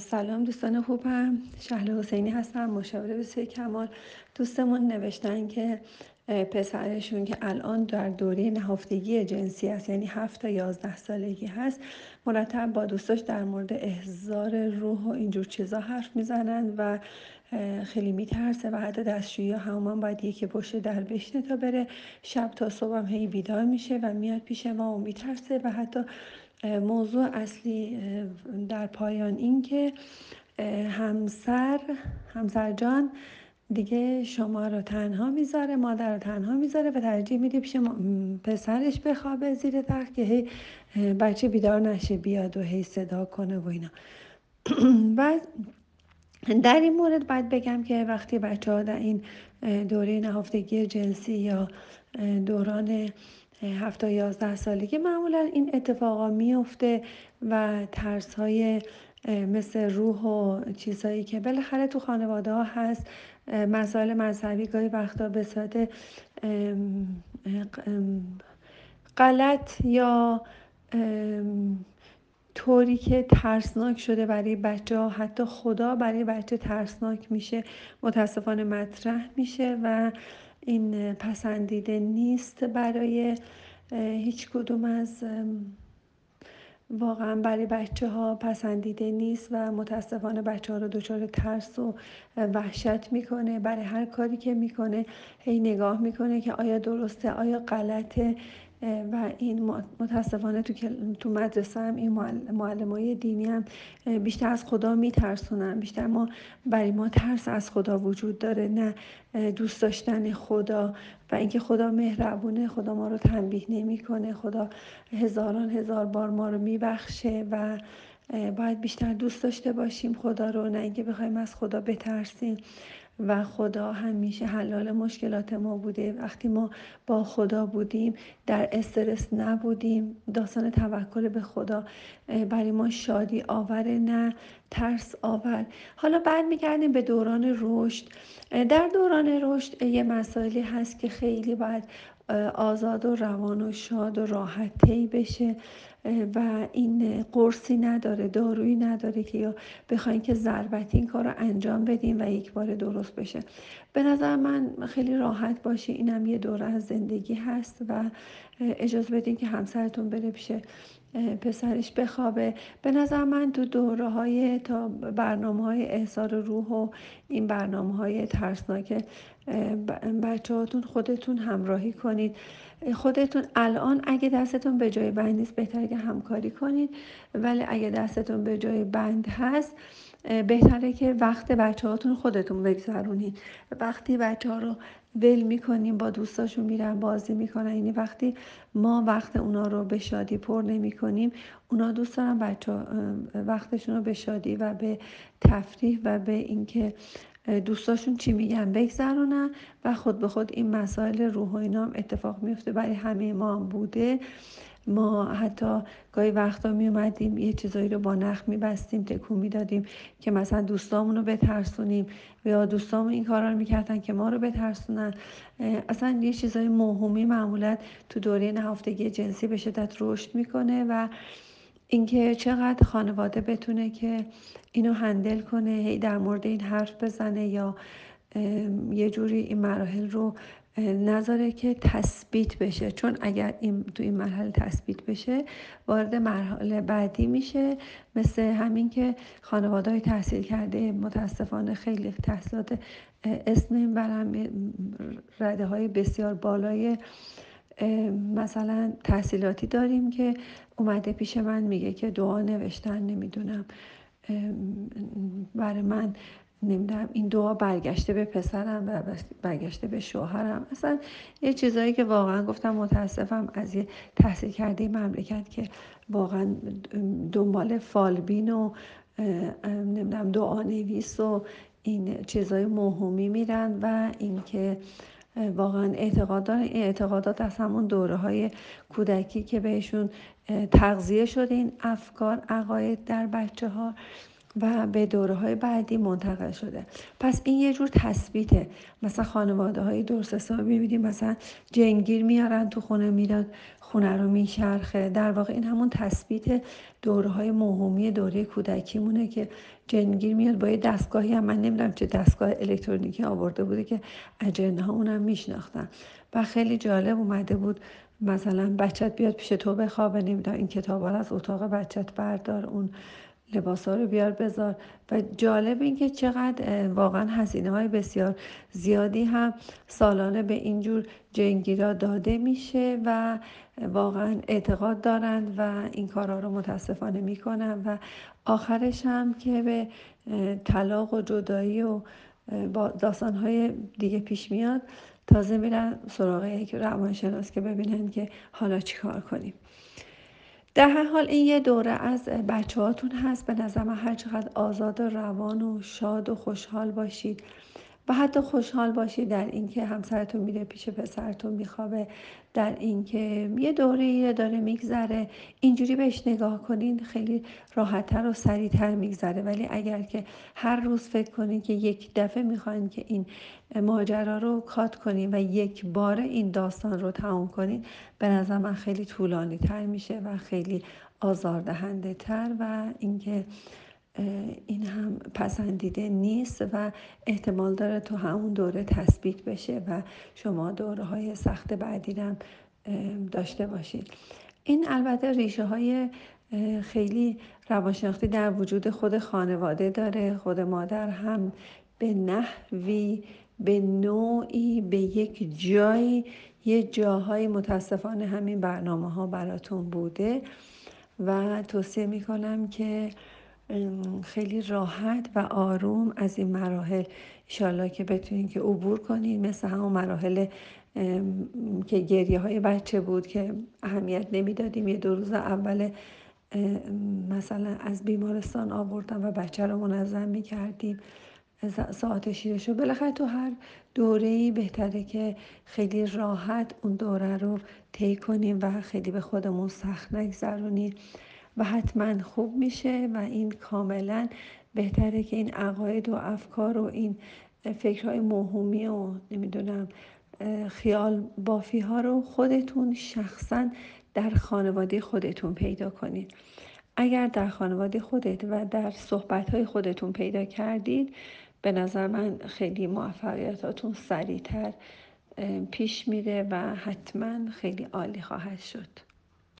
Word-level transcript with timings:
سلام 0.00 0.44
دوستان 0.44 0.82
خوبم. 0.82 1.38
شهل 1.60 1.98
حسینی 1.98 2.30
هستم 2.30 2.70
مشاوره 2.70 3.16
بسیار 3.16 3.46
کمال. 3.46 3.88
دوستمون 4.34 4.86
نوشتن 4.86 5.48
که 5.48 5.80
پسرشون 6.28 7.24
که 7.24 7.36
الان 7.42 7.84
در 7.84 8.08
دوره 8.08 8.50
نهفتگی 8.50 9.24
جنسی 9.24 9.68
است 9.68 9.88
یعنی 9.88 10.06
هفت 10.06 10.42
تا 10.42 10.48
یازده 10.48 10.96
سالگی 10.96 11.46
هست. 11.46 11.80
مرتب 12.26 12.72
با 12.72 12.86
دوستاش 12.86 13.20
در 13.20 13.44
مورد 13.44 13.72
احزار 13.72 14.68
روح 14.68 15.00
و 15.00 15.08
اینجور 15.08 15.44
چیزا 15.44 15.80
حرف 15.80 16.16
می‌زنن 16.16 16.74
و 16.76 16.98
خیلی 17.84 18.12
میترسه 18.12 18.70
و 18.70 18.76
حتی 18.76 19.02
دستشویی 19.02 19.52
همون 19.52 20.00
باید 20.00 20.24
یکی 20.24 20.46
پشت 20.46 20.76
در 20.76 21.00
بشنه 21.00 21.42
تا 21.42 21.56
بره. 21.56 21.86
شب 22.22 22.50
تا 22.56 22.68
صبح 22.68 22.96
هم 22.96 23.06
هی 23.06 23.26
بیدار 23.26 23.64
میشه 23.64 23.98
و 24.02 24.14
میاد 24.14 24.40
پیش 24.40 24.66
ما 24.66 24.94
و 24.94 24.98
میترسه 24.98 25.60
و 25.64 25.70
حتی 25.70 26.00
موضوع 26.64 27.24
اصلی 27.32 27.98
در 28.80 28.86
پایان 28.86 29.36
این 29.36 29.62
که 29.62 29.92
همسر 30.90 31.80
همسر 32.34 32.72
جان 32.72 33.10
دیگه 33.72 34.24
شما 34.24 34.66
رو 34.66 34.82
تنها 34.82 35.30
می‌ذاره 35.30 35.76
مادر 35.76 36.12
رو 36.12 36.18
تنها 36.18 36.56
می‌ذاره 36.56 36.90
و 36.90 37.00
ترجیح 37.00 37.38
میده 37.38 37.60
پیش 37.60 37.76
پسرش 38.44 39.00
بخوابه 39.00 39.54
زیر 39.54 39.82
تخت 39.82 40.14
که 40.14 40.46
بچه 41.20 41.48
بیدار 41.48 41.80
نشه 41.80 42.16
بیاد 42.16 42.56
و 42.56 42.60
هی 42.60 42.82
صدا 42.82 43.24
کنه 43.24 43.58
و 43.58 43.68
اینا. 43.68 43.90
و 45.16 45.40
در 46.62 46.80
این 46.80 46.96
مورد 46.96 47.26
باید 47.26 47.48
بگم 47.48 47.82
که 47.82 48.04
وقتی 48.04 48.38
بچه 48.38 48.72
ها 48.72 48.82
در 48.82 48.98
این 48.98 49.22
دوره 49.84 50.20
نهفتگی 50.20 50.86
جنسی 50.86 51.34
یا 51.34 51.68
دوران 52.46 53.08
هفت 53.62 54.00
تا 54.00 54.10
یازده 54.10 54.56
سالگی. 54.56 54.98
معمولا 54.98 55.38
این 55.52 55.70
اتفاقا 55.74 56.28
میفته 56.28 57.02
و 57.50 57.86
ترس 57.92 58.34
های 58.34 58.82
مثل 59.28 59.90
روح 59.90 60.22
و 60.22 60.72
چیزهایی 60.72 61.24
که 61.24 61.40
بالاخره 61.40 61.86
تو 61.86 61.98
خانواده 61.98 62.52
ها 62.52 62.62
هست. 62.62 63.06
مسائل 63.48 64.14
مذهبی 64.14 64.66
گاهی 64.66 64.88
وقتا 64.88 65.28
به 65.28 65.42
صورت 65.42 65.88
غلط 69.16 69.84
یا 69.84 70.42
طوری 72.54 72.96
که 72.96 73.22
ترسناک 73.22 73.98
شده 74.00 74.26
برای 74.26 74.56
بچه 74.56 74.98
ها 74.98 75.08
حتی 75.08 75.44
خدا 75.44 75.94
برای 75.94 76.24
بچه 76.24 76.56
ترسناک 76.56 77.32
میشه 77.32 77.64
متاسفانه 78.02 78.64
مطرح 78.64 79.28
میشه 79.36 79.78
و 79.82 80.10
این 80.60 81.12
پسندیده 81.14 81.98
نیست 81.98 82.64
برای 82.64 83.34
هیچ 83.92 84.50
کدوم 84.50 84.84
از 84.84 85.24
واقعا 86.90 87.36
برای 87.40 87.66
بچه 87.66 88.08
ها 88.08 88.34
پسندیده 88.34 89.10
نیست 89.10 89.48
و 89.50 89.72
متاسفانه 89.72 90.42
بچه 90.42 90.72
ها 90.72 90.78
رو 90.78 90.88
دچار 90.88 91.26
ترس 91.26 91.78
و 91.78 91.94
وحشت 92.36 93.12
می‌کنه. 93.12 93.60
برای 93.60 93.82
هر 93.84 94.04
کاری 94.04 94.36
که 94.36 94.54
می‌کنه 94.54 95.06
هی 95.38 95.60
نگاه 95.60 96.00
می‌کنه 96.00 96.40
که 96.40 96.52
آیا 96.52 96.78
درسته 96.78 97.32
آیا 97.32 97.58
غلطه. 97.58 98.36
و 98.82 99.30
این 99.38 99.74
متاسفانه 100.00 100.62
تو, 100.62 100.72
تو 101.20 101.30
مدرسه 101.30 101.80
هم 101.80 101.96
این 101.96 102.12
معلم 102.52 102.90
های 102.92 103.14
دینی 103.14 103.44
هم 103.44 103.64
بیشتر 104.18 104.48
از 104.48 104.64
خدا 104.64 104.94
میترسونن. 104.94 105.80
بیشتر 105.80 106.06
ما 106.06 106.28
برای 106.66 106.90
ما 106.90 107.08
ترس 107.08 107.48
از 107.48 107.70
خدا 107.70 107.98
وجود 107.98 108.38
داره 108.38 108.68
نه 108.68 108.94
دوست 109.50 109.82
داشتن 109.82 110.32
خدا 110.32 110.94
و 111.32 111.34
اینکه 111.34 111.58
خدا 111.58 111.90
مهربونه 111.90 112.68
خدا 112.68 112.94
ما 112.94 113.08
رو 113.08 113.18
تنبیه 113.18 113.64
نمی‌کنه 113.68 114.32
خدا 114.32 114.70
هزاران 115.12 115.70
هزار 115.70 116.06
بار 116.06 116.30
ما 116.30 116.50
رو 116.50 116.58
میبخشه 116.58 117.46
و 117.50 117.78
باید 118.56 118.80
بیشتر 118.80 119.12
دوست 119.12 119.42
داشته 119.42 119.72
باشیم 119.72 120.14
خدا 120.14 120.50
رو 120.50 120.68
نه 120.68 120.78
اینکه 120.78 121.02
بخوایم 121.02 121.36
از 121.36 121.54
خدا 121.54 121.80
بترسیم. 121.80 122.56
و 123.26 123.44
خدا 123.44 123.92
همیشه 123.92 124.46
حلال 124.46 124.90
مشکلات 124.90 125.52
ما 125.52 125.76
بوده. 125.76 126.12
وقتی 126.12 126.48
ما 126.48 126.70
با 127.06 127.24
خدا 127.24 127.66
بودیم 127.66 128.14
در 128.46 128.68
استرس 128.72 129.32
نبودیم. 129.32 130.16
داستان 130.34 130.70
توکل 130.70 131.28
به 131.28 131.40
خدا 131.40 131.84
برای 132.48 132.70
ما 132.70 132.90
شادی 132.90 133.44
آوره 133.48 133.98
نه 133.98 134.34
ترس 134.70 135.14
آور. 135.22 135.66
حالا 135.96 136.18
برمیگردیم 136.18 136.92
به 136.92 137.02
دوران 137.02 137.56
رشد. 137.60 138.08
در 138.50 138.88
دوران 138.94 139.40
رشد 139.42 139.82
یه 139.82 140.02
مسائلی 140.02 140.60
هست 140.60 140.98
که 140.98 141.08
خیلی 141.08 141.54
باید 141.54 141.84
آزاد 142.54 143.04
و 143.04 143.16
روان 143.16 143.62
و 143.62 143.72
شاد 143.72 144.18
و 144.18 144.26
راحت 144.26 144.86
بشه 145.12 145.56
و 146.34 146.68
این 146.72 147.24
قرصی 147.32 147.76
نداره 147.76 148.28
دارویی 148.28 148.76
نداره 148.76 149.22
که 149.22 149.38
یا 149.38 149.54
بخواین 149.90 150.20
که 150.20 150.34
ضربتی 150.34 150.98
این 150.98 151.06
کار 151.06 151.24
رو 151.24 151.34
انجام 151.38 151.84
بدیم 151.84 152.20
و 152.20 152.30
یک 152.30 152.52
بار 152.52 152.74
درست 152.74 153.14
بشه. 153.14 153.40
به 153.92 154.02
نظر 154.02 154.36
من 154.36 154.70
خیلی 154.86 155.16
راحت 155.16 155.62
باشه 155.62 155.92
اینم 155.92 156.26
یه 156.26 156.38
دوره 156.38 156.66
از 156.66 156.86
زندگی 156.86 157.34
هست 157.34 157.82
و 157.88 158.04
اجازه 158.60 159.16
بدین 159.16 159.36
که 159.36 159.46
همسرتون 159.46 160.10
بره 160.10 160.30
پیش 160.30 160.52
پسرش 161.40 161.92
بخوابه. 161.92 162.54
به 162.82 162.90
نظر 162.90 163.24
من 163.24 163.52
تو 163.52 163.64
دوره 163.64 164.08
های 164.08 164.58
تا 164.58 164.88
برنامه 164.88 165.64
های 165.64 165.86
احسار 165.86 166.34
روح 166.34 166.66
و 166.66 166.88
این 167.28 167.46
برنامه 167.46 167.96
های 167.96 168.26
ترسناک 168.26 169.04
بچه 170.22 170.54
هاتون 170.54 170.82
خودتون 170.82 171.38
همراهی 171.38 171.92
کنید. 171.92 172.36
خودتون 172.94 173.42
الان 173.56 174.00
اگه 174.06 174.28
دستتون 174.28 174.78
به 174.78 174.90
جای 174.90 175.10
بند 175.10 175.34
نیست 175.34 175.56
بهتره 175.56 175.88
که 175.88 175.96
همکاری 175.96 176.50
کنید. 176.50 176.90
ولی 177.34 177.64
اگه 177.68 177.90
دستتون 177.90 178.44
به 178.44 178.58
جای 178.58 178.84
بند 178.84 179.28
هست 179.28 179.76
بهتره 180.22 180.92
که 180.92 181.12
وقت 181.20 181.52
بچه 181.52 181.88
هاتون 181.88 182.14
خودتون 182.14 182.62
بگذرونید 182.62 183.38
وقتی 183.80 184.16
بچه 184.16 184.50
ها 184.50 184.58
رو 184.58 184.76
ول 185.16 185.42
می‌کنیم 185.42 185.98
با 185.98 186.10
دوستاشون 186.10 186.64
میرن 186.64 187.00
بازی 187.00 187.34
می‌کنن 187.34 187.74
یعنی 187.74 187.92
وقتی 187.92 188.34
ما 188.74 189.04
وقت 189.06 189.36
اونا 189.36 189.62
رو 189.62 189.84
به 189.84 189.98
شادی 189.98 190.38
پر 190.38 190.62
نمی 190.62 190.92
کنیم 190.92 191.32
اونا 191.68 191.92
دوست 191.92 192.16
دارن 192.16 192.38
بچه 192.38 192.72
وقتشون 193.34 193.96
رو 193.96 194.02
به 194.02 194.12
شادی 194.12 194.56
و 194.56 194.74
به 194.74 194.98
تفریح 195.40 196.00
و 196.04 196.18
به 196.18 196.32
اینکه 196.32 196.94
دوستاشون 197.64 198.16
چی 198.16 198.32
میگن 198.32 198.72
بگذرونن 198.72 199.50
و 199.84 199.94
خود 199.94 200.18
به 200.18 200.28
خود 200.28 200.50
این 200.54 200.70
مسائل 200.76 201.22
روح 201.22 201.48
و 201.48 201.56
اینا 201.56 201.84
هم 201.84 201.92
اتفاق 201.94 202.42
میفته. 202.42 202.72
برای 202.72 202.94
همه 202.94 203.32
ما 203.32 203.56
هم 203.56 203.68
بوده. 203.68 204.20
ما 204.86 205.24
حتی 205.24 205.78
گاهی 206.12 206.30
وقتا 206.30 206.72
می 206.72 206.88
اومدیم 206.88 207.38
یه 207.38 207.52
چیزایی 207.52 207.88
رو 207.88 207.98
با 207.98 208.14
نخ 208.14 208.42
میبستیم 208.46 209.04
تکون 209.04 209.38
می‌دادیم 209.38 209.86
که 210.20 210.30
مثلا 210.30 210.62
دوستامون 210.62 211.16
رو 211.16 211.22
بترسونیم 211.22 212.06
یا 212.44 212.66
دوستامون 212.66 213.12
این 213.12 213.24
کارا 213.24 213.50
رو 213.50 213.56
می‌کردن 213.56 214.00
که 214.00 214.12
ما 214.12 214.28
رو 214.28 214.38
بترسونن. 214.38 215.14
اصلا 215.88 216.18
یه 216.22 216.32
چیزای 216.32 216.68
موهومی 216.68 217.24
معمولا 217.24 217.76
تو 218.08 218.20
دوره 218.20 218.52
نهفتگی 218.52 219.10
جنسی 219.10 219.46
به 219.46 219.56
شدت 219.56 219.96
رشد 220.00 220.34
می‌کنه 220.34 220.84
و 220.88 221.08
اینکه 221.90 222.34
چقدر 222.34 222.86
خانواده 222.86 223.40
بتونه 223.40 223.90
که 223.90 224.26
اینو 224.72 224.92
هندل 224.92 225.40
کنه 225.40 225.70
هی 225.70 225.98
در 225.98 226.18
مورد 226.18 226.46
این 226.46 226.60
حرف 226.60 227.04
بزنه 227.04 227.46
یا 227.46 227.76
یه 228.90 229.10
جوری 229.10 229.38
این 229.40 229.58
مراحل 229.58 230.10
رو 230.10 230.34
نذاره 230.78 231.52
که 231.52 231.74
تثبیت 231.74 232.58
بشه. 232.58 232.92
چون 232.92 233.16
اگر 233.20 233.54
این 233.60 233.82
تو 233.82 234.02
این 234.02 234.14
مرحله 234.14 234.50
تثبیت 234.50 235.02
بشه 235.02 235.44
وارد 235.88 236.14
مرحله 236.14 236.80
بعدی 236.80 237.26
میشه. 237.26 237.76
مثل 238.16 238.42
همین 238.42 238.90
که 238.90 239.14
خانواده 239.42 239.90
های 239.90 240.00
تحصیل 240.00 240.42
کرده 240.42 240.92
متاسفانه 240.92 241.74
خیلی 241.74 242.14
تحصیلات 242.22 242.78
اسم 243.24 243.74
این 243.74 243.94
برم 243.94 244.32
رده 245.40 245.66
های 245.66 245.88
بسیار 245.88 246.34
بالای 246.34 246.96
مثلا 248.34 248.92
تحصیلاتی 249.04 249.66
داریم 249.66 250.10
که 250.10 250.34
اومده 250.76 251.12
پیش 251.12 251.36
من 251.36 251.62
میگه 251.62 251.92
که 251.92 252.10
دعا 252.10 252.40
نوشتن 252.40 253.02
نمی‌دونم 253.02 253.64
برای 255.54 255.82
من 255.82 256.14
نمی‌دونم 256.62 257.08
این 257.12 257.28
دعا 257.28 257.54
برگشته 257.54 258.12
به 258.12 258.24
پسرم 258.24 258.88
و 258.88 259.02
برگشته 259.42 259.86
به 259.86 260.00
شوهرم. 260.00 260.66
اصلا 260.70 260.98
یه 261.42 261.52
چیزایی 261.52 261.92
که 261.92 262.04
واقعا 262.04 262.44
گفتم 262.44 262.74
متاسفم 262.74 263.48
از 263.54 263.74
یه 263.74 263.86
تحصیل 264.16 264.50
کرده 264.50 264.88
مملکت 264.88 265.48
که 265.48 265.68
واقعا 266.10 266.54
دنبال 267.32 267.78
فالبین 267.78 268.52
و 268.52 268.72
نمی‌دونم 269.64 270.32
دعا 270.32 270.62
نویس 270.62 271.20
و 271.20 271.44
این 271.82 272.22
چیزای 272.22 272.66
مهمی 272.66 273.28
میرن 273.28 273.78
و 273.82 274.12
اینکه 274.18 274.76
واقعا 275.48 275.92
اعتقاد 275.92 276.44
دارن. 276.44 276.60
این 276.60 276.82
اعتقادات 276.82 277.40
از 277.40 277.56
همون 277.56 277.86
دوره 277.86 278.16
های 278.16 278.50
کودکی 278.88 279.42
که 279.42 279.60
بهشون 279.60 280.10
تغذیه 280.70 281.24
شده 281.24 281.54
این 281.54 281.72
افکار 281.80 282.42
عقاید 282.48 283.04
در 283.04 283.26
بچه 283.26 283.68
ها 283.68 283.94
و 284.62 284.86
به 284.86 285.06
دوره 285.06 285.34
های 285.34 285.54
بعدی 285.54 285.96
منتقل 285.96 286.50
شده. 286.50 286.86
پس 287.20 287.40
این 287.44 287.60
یه 287.60 287.72
جور 287.72 287.88
تثبیته. 287.88 288.66
مثلا 289.02 289.24
خانواده 289.24 289.80
های 289.80 290.02
درست 290.02 290.34
حسابی 290.34 290.62
می‌بینیم 290.62 291.00
مثلا 291.00 291.36
جنگیر 291.72 292.24
میارن 292.24 292.68
تو 292.68 292.80
خونه 292.80 293.10
میراد 293.10 293.46
خونه 293.80 294.16
رو 294.16 294.30
میچرخه. 294.30 295.08
در 295.08 295.32
واقع 295.32 295.52
این 295.52 295.64
همون 295.64 295.90
تثبیت 295.90 296.62
دوره 297.02 297.28
های 297.28 297.50
مهمی 297.50 298.10
دوره 298.10 298.44
کودکیمونه 298.44 299.26
که 299.26 299.48
جنگیر 299.86 300.36
میاد 300.36 300.58
با 300.58 300.68
یه 300.68 300.76
دستگاهی 300.76 301.32
هم 301.34 301.44
من 301.44 301.62
نمی‌دونم 301.62 301.92
چه 301.92 302.06
دستگاه 302.06 302.50
الکترونیکی 302.60 303.22
آورده 303.22 303.64
بوده 303.64 303.84
که 303.84 304.00
اجنه 304.40 304.82
ها 304.82 304.92
اونم 304.92 305.20
میشناختن. 305.20 305.88
و 306.34 306.42
خیلی 306.42 306.78
جالب 306.78 307.18
اومده 307.18 307.56
بود 307.56 307.80
مثلا 308.20 308.76
بچت 308.76 309.16
بیاد 309.16 309.34
پیش 309.34 309.48
تو 309.48 309.74
بخوابه 309.74 310.22
نمی‌دونم 310.22 310.56
این 310.56 310.68
کتاب 310.68 311.02
از 311.02 311.32
اتاق 311.32 311.62
بچت 311.64 312.14
بردار 312.14 312.66
اون 312.66 312.90
لباس 313.54 313.88
ها 313.88 313.94
رو 313.94 314.06
بیار 314.06 314.30
بذار. 314.30 314.76
و 315.10 315.20
جالب 315.36 315.82
این 315.82 315.96
که 315.96 316.10
چقدر 316.10 316.88
واقعا 316.88 317.26
هزینه 317.26 317.70
های 317.70 317.88
بسیار 317.88 318.34
زیادی 318.72 319.24
هم 319.24 319.54
سالانه 319.86 320.42
به 320.42 320.54
اینجور 320.54 321.06
جنگیرا 321.32 321.92
داده 321.92 322.38
میشه 322.38 322.98
و 323.04 323.38
واقعا 323.78 324.40
اعتقاد 324.48 325.00
دارند 325.00 325.54
و 325.58 325.88
این 325.92 326.08
کارها 326.08 326.40
رو 326.40 326.50
متاسفانه 326.50 327.20
می‌کنن. 327.20 327.82
و 327.84 327.98
آخرش 328.44 329.06
هم 329.06 329.34
که 329.34 329.62
به 329.62 329.88
طلاق 330.64 331.14
و 331.14 331.22
جدایی 331.22 331.82
و 331.82 332.00
داستان 332.98 333.34
های 333.34 333.72
دیگه 333.98 334.18
پیش 334.18 334.50
میاد 334.50 334.80
تازه 335.26 335.58
میرن 335.58 335.98
سراغ 336.08 336.44
یک 336.44 336.74
روانشناس 336.74 337.50
که 337.50 337.60
ببینن 337.60 338.08
که 338.08 338.28
حالا 338.52 338.80
چیکار 338.80 339.20
کنیم. 339.20 339.54
در 340.74 340.88
هر 340.88 341.04
حال 341.04 341.28
این 341.28 341.46
یه 341.46 341.60
دوره 341.60 341.90
از 341.90 342.24
بچه 342.24 342.80
هاتون 342.80 343.10
هست. 343.10 343.46
به 343.46 343.54
نظر 343.54 343.82
من 343.82 343.94
هر 343.94 344.14
چقدر 344.14 344.50
آزاد 344.54 345.00
و 345.00 345.10
روان 345.10 345.62
و 345.62 345.82
شاد 345.82 346.28
و 346.28 346.34
خوشحال 346.34 346.90
باشید. 346.90 347.42
و 348.10 348.12
حتی 348.12 348.40
خوشحال 348.40 348.92
باشید 348.92 349.28
در 349.28 349.46
اینکه 349.46 349.84
همسرتون 349.84 350.40
میره 350.40 350.64
پیش 350.64 350.88
پسرتون 350.88 351.52
میخوابه 351.52 352.06
در 352.54 352.76
اینکه 352.80 353.50
یه 353.58 353.72
دوره 353.72 354.04
ای 354.04 354.32
داره 354.32 354.60
میگذره. 354.60 355.28
اینجوری 355.60 355.96
بهش 355.96 356.26
نگاه 356.26 356.62
کنین 356.62 356.98
خیلی 356.98 357.42
راحتتر 357.74 358.26
و 358.26 358.32
سریعتر 358.32 358.94
میگذره. 358.94 359.42
ولی 359.42 359.68
اگر 359.70 360.02
که 360.02 360.24
هر 360.54 360.80
روز 360.80 361.00
فکر 361.00 361.30
کنین 361.30 361.60
که 361.60 361.72
یک 361.72 362.10
دفعه 362.14 362.42
می‌خواین 362.42 362.88
که 362.88 363.04
این 363.06 363.26
ماجرا 363.82 364.38
رو 364.38 364.60
کات 364.60 364.96
کنین 364.96 365.34
و 365.34 365.40
یک 365.40 365.86
بار 365.86 366.20
این 366.20 366.50
داستان 366.50 367.00
رو 367.00 367.10
تموم 367.10 367.48
کنین 367.48 367.84
به 368.18 368.28
نظر 368.28 368.58
من 368.58 368.74
خیلی 368.74 369.04
طولانی 369.04 369.58
تر 369.58 369.86
میشه 369.86 370.20
و 370.24 370.36
خیلی 370.36 370.82
آزاردهنده 371.20 372.14
تر 372.14 372.56
و 372.60 372.84
اینکه 372.98 373.44
این 374.66 374.86
هم 374.86 375.16
پسندیده 375.34 376.08
نیست 376.08 376.64
و 376.72 376.92
احتمال 377.26 377.74
داره 377.74 378.00
تو 378.00 378.16
همون 378.16 378.52
دوره 378.52 378.84
تثبیت 378.84 379.44
بشه 379.44 379.82
و 379.88 380.02
شما 380.34 380.72
دوره 380.72 381.04
های 381.04 381.34
سخت 381.34 381.74
بعدی 381.74 382.12
هم 382.12 382.36
داشته 383.32 383.66
باشید. 383.66 384.10
این 384.64 384.86
البته 384.88 385.32
ریشه 385.32 385.64
های 385.64 386.08
خیلی 386.82 387.38
روانشناختی 387.68 388.28
در 388.28 388.52
وجود 388.52 388.90
خود 388.90 389.18
خانواده 389.18 389.90
داره. 389.90 390.36
خود 390.36 390.60
مادر 390.60 391.08
هم 391.08 391.52
به 391.98 392.14
نحوی 392.14 393.24
به 393.60 393.80
نوعی 393.80 394.80
به 394.80 394.98
یک 394.98 395.58
جایی 395.58 396.24
یه 396.64 396.82
جاهایی 396.82 397.46
متاسفانه 397.46 398.26
همین 398.26 398.60
برنامه 398.60 399.10
ها 399.10 399.26
براتون 399.26 399.90
بوده. 399.90 400.42
و 401.26 401.62
توصیه 401.62 402.06
می‌کنم 402.06 402.68
که 402.68 403.10
خیلی 404.22 404.62
راحت 404.62 405.30
و 405.34 405.38
آروم 405.38 406.12
از 406.16 406.38
این 406.38 406.48
مراحل. 406.48 407.04
ایشالله 407.46 407.88
که 407.88 408.04
بتونین 408.04 408.48
که 408.48 408.60
عبور 408.60 408.98
کنین 408.98 409.46
مثل 409.46 409.68
همون 409.68 409.92
مراحل 409.92 410.46
که 411.86 411.98
گریه 411.98 412.38
های 412.38 412.60
بچه 412.60 413.00
بود 413.00 413.26
که 413.26 413.54
اهمیت 413.82 414.26
نمی‌دادیم. 414.32 414.88
یه 414.88 414.96
دو 414.96 415.14
روز 415.14 415.32
اول 415.32 415.90
مثلا 417.28 417.76
از 417.80 418.04
بیمارستان 418.04 418.72
آوردن 418.72 419.24
و 419.24 419.32
بچه 419.32 419.66
رو 419.66 419.78
منظم 419.78 420.28
می 420.28 420.42
کردیم 420.42 421.00
ساعت 421.90 422.32
شیرش 422.32 422.68
رو 422.68 422.74
بالاخره 422.74 423.12
تو 423.12 423.24
هر 423.24 423.52
دوره 423.94 424.28
ای 424.28 424.50
بهتره 424.50 425.04
که 425.04 425.36
خیلی 425.64 426.06
راحت 426.06 426.74
اون 426.82 426.92
دوره 426.92 427.36
رو 427.36 427.58
طی 427.92 428.16
کنیم 428.16 428.58
و 428.62 428.80
خیلی 428.80 429.10
به 429.10 429.20
خودمون 429.20 429.68
سخت 429.68 430.14
نگذرونیم. 430.14 430.94
و 431.56 431.64
حتما 431.64 432.22
خوب 432.22 432.56
میشه 432.56 433.08
و 433.14 433.16
این 433.16 433.50
کاملا 433.50 434.28
بهتره 434.74 435.22
که 435.22 435.36
این 435.36 435.54
عقاید 435.54 436.08
و 436.08 436.14
افکار 436.14 436.78
و 436.78 436.84
این 436.84 437.16
فکرهای 437.78 438.20
موهومی 438.20 438.86
و 438.86 439.14
نمی‌دونم 439.30 439.88
خیال 440.68 441.26
بافی 441.38 441.80
ها 441.80 442.00
رو 442.00 442.22
خودتون 442.22 442.94
شخصا 442.94 443.68
در 444.14 444.30
خانواده 444.30 445.00
خودتون 445.00 445.54
پیدا 445.54 445.90
کنید. 445.90 446.34
اگر 446.96 447.26
در 447.26 447.48
خانواده 447.48 448.00
خودت 448.00 448.44
و 448.44 448.64
در 448.64 448.90
صحبت 448.90 449.50
های 449.50 449.64
خودتون 449.64 450.12
پیدا 450.12 450.44
کردید 450.44 451.14
به 451.62 451.72
نظر 451.72 452.06
من 452.06 452.38
خیلی 452.38 452.86
موفقیتاتون 452.86 453.92
سریعتر 453.92 454.72
پیش 455.70 456.08
میره 456.08 456.46
و 456.50 456.74
حتما 456.74 457.50
خیلی 457.50 457.84
عالی 457.84 458.20
خواهد 458.20 458.58
شد. 458.58 459.09